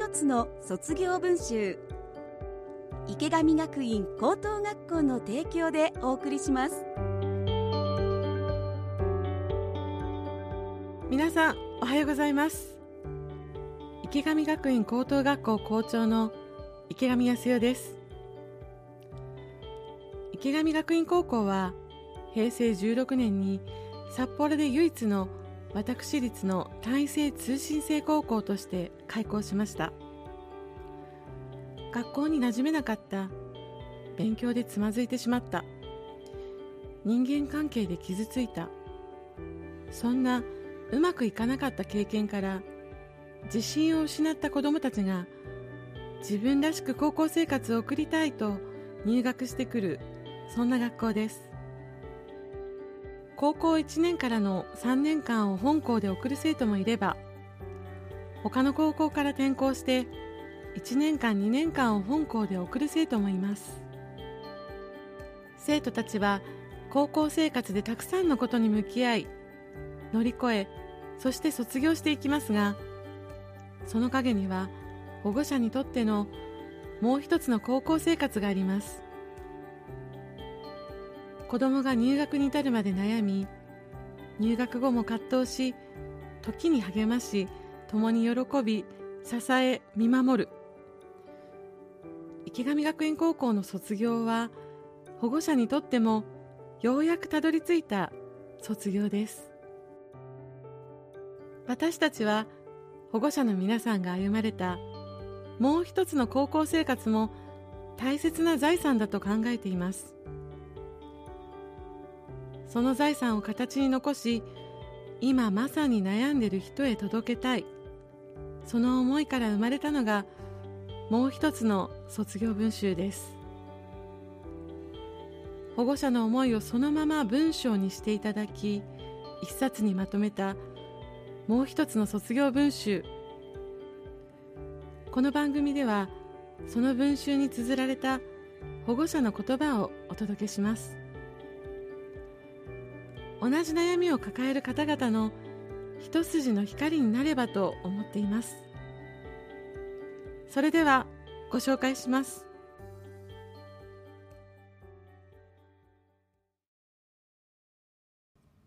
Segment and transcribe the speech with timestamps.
[0.00, 1.78] 一つの卒業文集。
[3.06, 6.86] 池上学院高等学校の提供でお送りします。
[11.10, 12.78] 皆さんおはようございます。
[14.02, 16.32] 池上学院高等学校校長の
[16.88, 17.94] 池上康代です。
[20.32, 21.74] 池上学院高校は
[22.32, 23.60] 平成16年に
[24.16, 25.28] 札幌で唯一の
[25.72, 29.92] 私立の単位制通信制高校として開校しました。
[31.92, 33.28] 学校に馴染めなかった。
[34.16, 35.64] 勉強でつまずいてしまった。
[37.04, 38.68] 人間関係で傷ついた。
[39.90, 40.42] そんな
[40.92, 42.62] うまくいかなかった経験から
[43.44, 45.26] 自信を失った子どもたちが
[46.20, 48.58] 自分らしく高校生活を送りたいと
[49.04, 50.00] 入学してくる
[50.54, 51.49] そんな学校です。
[53.40, 57.16] 高校1年からの3年間を本校で送る生徒もいれば
[58.42, 60.06] 他の高校から転校して
[60.76, 63.82] 1年間2年間を本校で送る生徒もいます。
[65.56, 66.42] 生徒たちは
[66.90, 69.26] 高校生活でたくさんのことに向き合い
[70.12, 70.68] 乗り越え
[71.18, 72.76] そして卒業していきますが
[73.86, 74.68] その陰には
[75.22, 76.26] 保護者にとっての
[77.00, 79.09] もう一つの高校生活があります。
[81.50, 83.48] 子供が入学に至るまで悩み
[84.38, 85.74] 入学後も葛藤し
[86.42, 87.48] 時に励まし
[87.88, 88.84] 共に喜び
[89.24, 90.48] 支え見守る。
[92.46, 94.50] 池上学園高校の卒業は
[95.18, 96.22] 保護者にとっても
[96.82, 98.12] ようやくたどり着いた
[98.62, 99.50] 卒業です。
[101.66, 102.46] 私たちは
[103.10, 104.78] 保護者の皆さんが歩まれた
[105.58, 107.32] もう一つの高校生活も
[107.96, 110.14] 大切な財産だと考えています。
[112.70, 114.42] その財産を形に残し
[115.20, 117.66] 今まさに悩んでる人へ届けたい。
[118.64, 120.24] その思いから生まれたのが
[121.10, 123.36] もう一つの卒業文集です。
[125.74, 128.82] 保護者の思いをそのまま文章にしていただき
[129.42, 130.54] 一冊にまとめた
[131.48, 133.04] もう一つの卒業文集。
[135.10, 136.08] この番組では
[136.68, 138.20] その文集に綴られた
[138.86, 140.99] 保護者の言葉をお届けします。
[143.40, 145.32] 同じ悩みを抱える方々の
[145.98, 148.56] 一筋の光になればと思っています。
[150.48, 151.06] それでは
[151.50, 152.46] ご紹介します。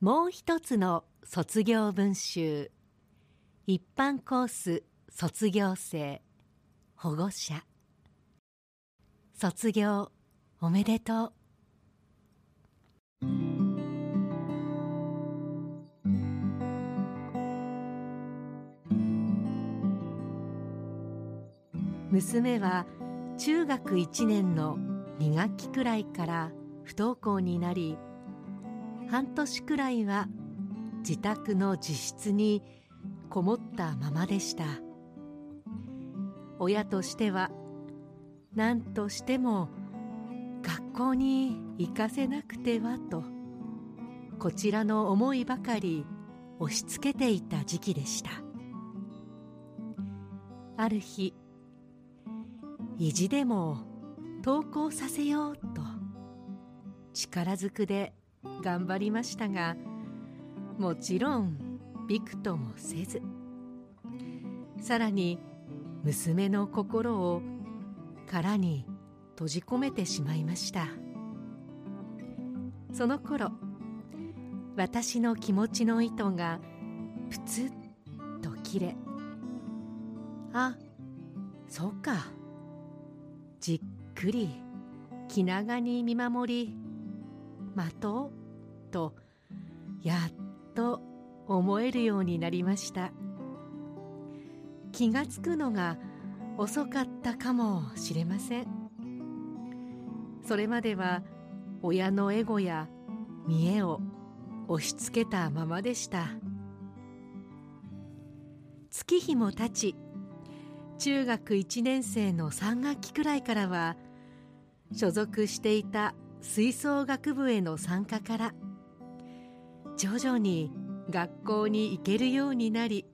[0.00, 2.70] もう一つの卒業文集。
[3.66, 6.22] 一般コース卒業生。
[6.94, 7.64] 保護者。
[9.34, 10.10] 卒業
[10.60, 11.39] おめでとう。
[22.20, 22.84] 娘は
[23.38, 24.76] 中学1年の
[25.20, 26.50] 2学期くらいから
[26.84, 27.96] 不登校になり
[29.10, 30.28] 半年くらいは
[30.98, 32.62] 自宅の自室に
[33.30, 34.64] こもったままでした。
[36.58, 37.50] 親としては
[38.54, 39.70] 何としても
[40.62, 43.24] 学校に行かせなくてはと
[44.38, 46.04] こちらの思いばかり
[46.58, 48.30] 押し付けていた時期でした。
[50.76, 51.34] ある日
[53.02, 53.78] 意地でも
[54.44, 55.80] 登校させようと。
[57.14, 58.12] 力ずくで
[58.62, 59.74] 頑張りましたが
[60.78, 63.22] もちろんびくともせず。
[64.82, 65.38] さらに
[66.04, 67.40] 娘の心を
[68.26, 68.84] 殻に
[69.30, 70.88] 閉じ込めてしまいました。
[72.92, 73.50] その頃
[74.76, 76.60] 私の気持ちの糸が
[77.30, 78.94] プツッと切れ。
[80.52, 80.76] あ
[81.66, 82.38] そうか。
[84.20, 84.50] くり
[85.28, 86.76] 気長に見守り
[87.74, 88.30] 待と
[88.88, 89.14] うと
[90.02, 91.00] やっと
[91.48, 93.12] 思えるようになりました。
[94.92, 95.96] 気がつくのが
[96.58, 98.66] 遅かったかもしれません。
[100.46, 101.22] それまでは
[101.80, 102.88] 親のエゴや
[103.46, 104.00] 見栄を
[104.68, 106.26] 押し付けたままでした。
[108.90, 109.96] 月日も経ち
[110.98, 113.96] 中学1年生の3学期くらいからは
[114.92, 118.54] 所属していた吹奏楽部への参加から
[119.96, 120.72] 徐々に
[121.10, 123.04] 学校に行けるようになり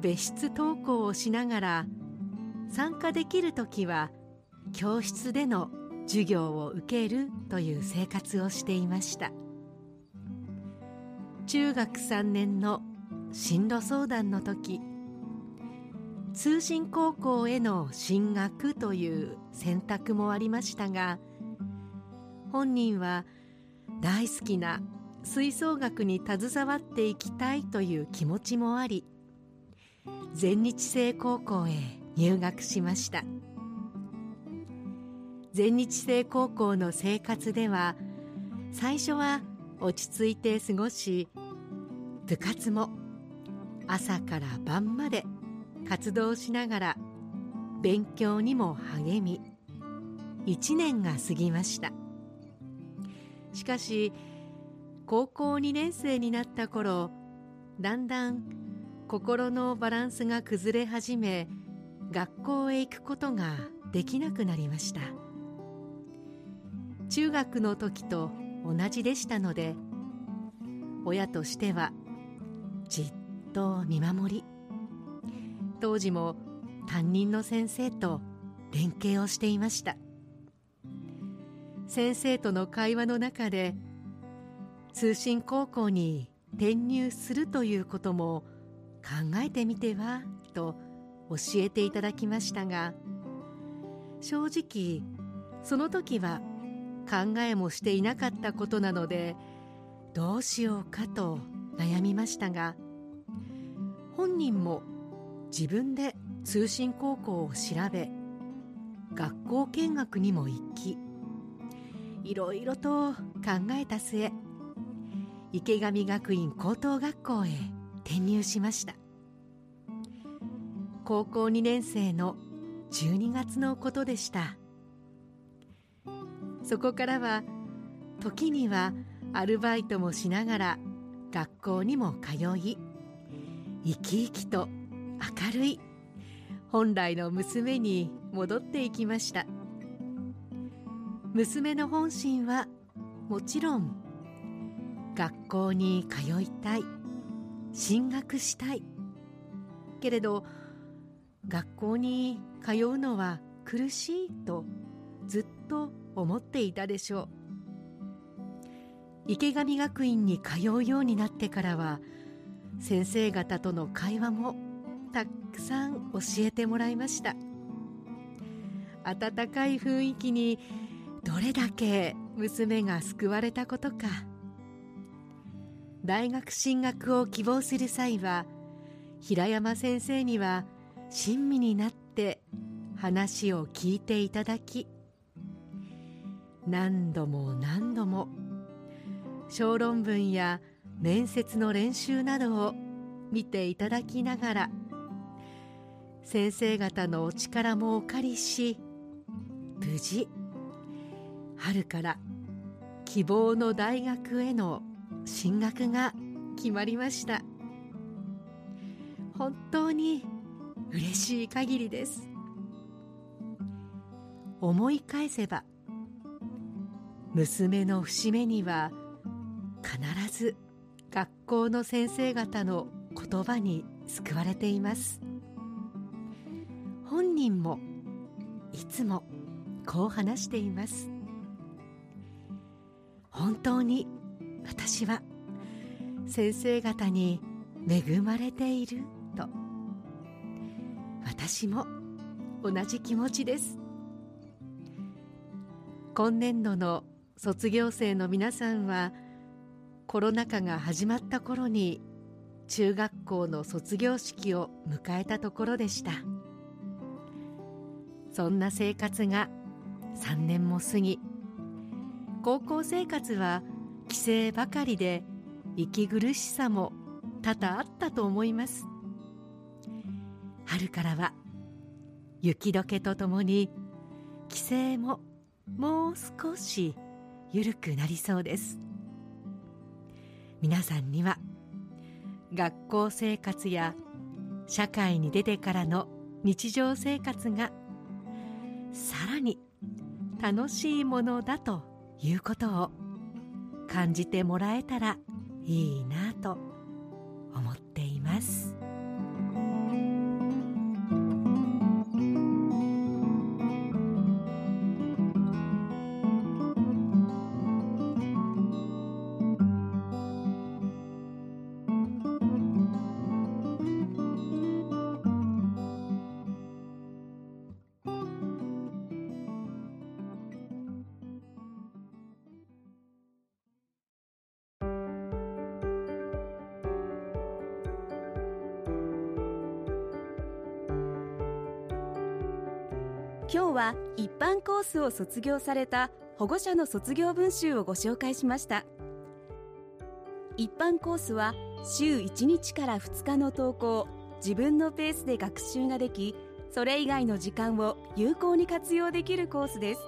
[0.00, 1.86] 別室登校をしながら
[2.68, 4.10] 参加できる時は
[4.72, 5.70] 教室での
[6.06, 9.30] 授業を受けるという生活をしていました。
[11.46, 12.82] 中学3年の
[13.32, 14.80] 進路相談の時
[16.34, 21.18] 通信高校への進学という選択もありましたが
[22.50, 23.24] 本人は
[24.00, 24.80] 大好きな
[25.22, 29.04] 吹奏楽に携わっていきたいという気持ちもあり
[30.32, 31.72] 全日制高校へ
[32.16, 33.22] 入学しました。
[35.52, 37.94] 全日制高校の生活では
[38.72, 39.42] 最初は
[39.80, 41.28] 落ち着いて過ごし
[42.26, 42.88] 部活も
[43.86, 45.24] 朝から晩まで
[45.92, 46.96] 活動しながら
[47.82, 49.42] 勉強にも励み
[50.46, 51.92] 1年が過ぎました。
[53.52, 54.10] しかし
[55.04, 57.10] 高校2年生になった頃
[57.78, 58.42] だんだん
[59.06, 61.46] 心のバランスが崩れ始め
[62.10, 63.58] 学校へ行くことが
[63.92, 65.00] できなくなりました。
[67.10, 68.30] 中学の時と
[68.64, 69.76] 同じでしたので
[71.04, 71.92] 親としては
[72.88, 74.61] じっと見守り。
[75.82, 76.36] 当時も
[76.86, 78.20] 担任の先生と
[78.70, 79.96] 連携をしていました。
[81.88, 83.74] 先生との会話の中で
[84.92, 88.44] 通信高校に転入するということも
[89.02, 90.22] 考えてみては
[90.54, 90.76] と
[91.28, 92.94] 教えていただきましたが
[94.20, 95.02] 正直
[95.64, 96.40] その時は
[97.10, 99.34] 考えもしていなかったことなので
[100.14, 101.40] どうしようかと
[101.76, 102.76] 悩みましたが
[104.16, 104.82] 本人も
[105.56, 108.10] 自分で通信高校を調べ
[109.14, 110.96] 学校見学にも行き
[112.24, 113.18] いろいろと考
[113.72, 114.32] えた末
[115.52, 117.50] 池上学院高等学校へ
[118.06, 118.94] 転入しました。
[121.04, 122.36] 高校2年生の
[122.90, 124.56] 12月のことでした。
[126.62, 127.42] そこからは
[128.20, 128.94] 時には
[129.34, 130.78] アルバイトもしながら
[131.30, 132.78] 学校にも通い
[133.84, 134.68] 生き生きと
[135.22, 135.80] 明るい。
[136.70, 139.46] 本来の娘に戻っていきました。
[141.32, 142.66] 娘の本心は
[143.28, 143.96] もちろん
[145.14, 146.84] 学校に通いたい
[147.72, 148.82] 進学したい。
[150.00, 150.44] けれど
[151.46, 154.64] 学校に通うのは苦しいと
[155.26, 157.28] ずっと思っていたでしょう。
[159.28, 162.00] 池上学院に通うようになってからは
[162.80, 164.71] 先生方との会話も
[165.12, 167.36] たくさん教えてもらいました。
[169.04, 170.58] 温かい雰囲気に
[171.22, 173.96] どれだけ娘が救われたことか。
[176.04, 178.44] 大学進学を希望する際は
[179.20, 180.64] 平山先生には
[181.10, 182.40] 親身になって
[182.96, 184.88] 話を聞いていただき
[186.66, 188.28] 何度も何度も
[189.48, 190.60] 小論文や
[191.00, 192.74] 面接の練習などを
[193.30, 194.70] 見ていただきながら
[196.24, 198.78] 先生方のお力もお借りし
[199.76, 200.28] 無事
[201.56, 202.18] 春から
[203.04, 204.82] 希望の大学への
[205.24, 206.14] 進学が
[206.56, 207.42] 決まりました。
[209.38, 210.24] 本当に
[210.92, 212.28] 嬉しい限りです。
[214.60, 215.64] 思い返せば
[217.34, 218.92] 娘の節目には
[219.82, 220.56] 必ず
[221.10, 222.86] 学校の先生方の
[223.16, 225.21] 言葉に救われています。
[227.42, 227.80] 人も
[228.72, 229.24] いつも
[229.84, 231.10] こう話しています。
[233.30, 234.06] 本当に
[234.64, 235.22] 私は
[236.26, 237.40] 先生方に
[237.88, 238.98] 恵まれている
[239.36, 239.48] と。
[241.24, 241.86] 私も
[242.62, 243.76] 同じ気持ちです。
[246.14, 247.02] 今年度の
[247.36, 249.12] 卒業生の皆さんは
[250.06, 252.00] コロナ禍が始まった頃に
[252.68, 256.12] 中学校の卒業式を迎えたところでした。
[258.32, 259.48] そんな生活が
[260.16, 261.20] 3年も過ぎ
[262.42, 263.62] 高校生活は
[264.08, 265.22] 帰省ばかりで
[265.76, 266.92] 息苦しさも
[267.42, 268.86] 多々あったと思います。
[270.66, 271.32] 春からは
[272.40, 273.70] 雪解けとともに
[274.48, 275.20] 帰省も
[275.76, 276.94] もう少し
[277.52, 278.80] 緩くなりそうです。
[280.60, 281.38] 皆さんには
[282.54, 283.94] 学校生活や
[284.66, 286.08] 社会に出てからの
[286.44, 287.70] 日常生活が
[288.92, 289.58] さらに
[290.40, 291.82] 楽しいものだと
[292.20, 292.90] いうことを
[293.88, 295.18] 感じてもらえたら
[295.64, 296.58] いいなと
[297.54, 298.74] 思っています。
[333.52, 338.86] 今日は一般コースを卒業された保護者の卒業文集をご紹介しました。
[340.56, 341.52] 一般コースは
[341.84, 346.34] 週1日から2日の登校自分のペースで学習ができ
[346.70, 350.00] それ以外の時間を有効に活用できるコースです。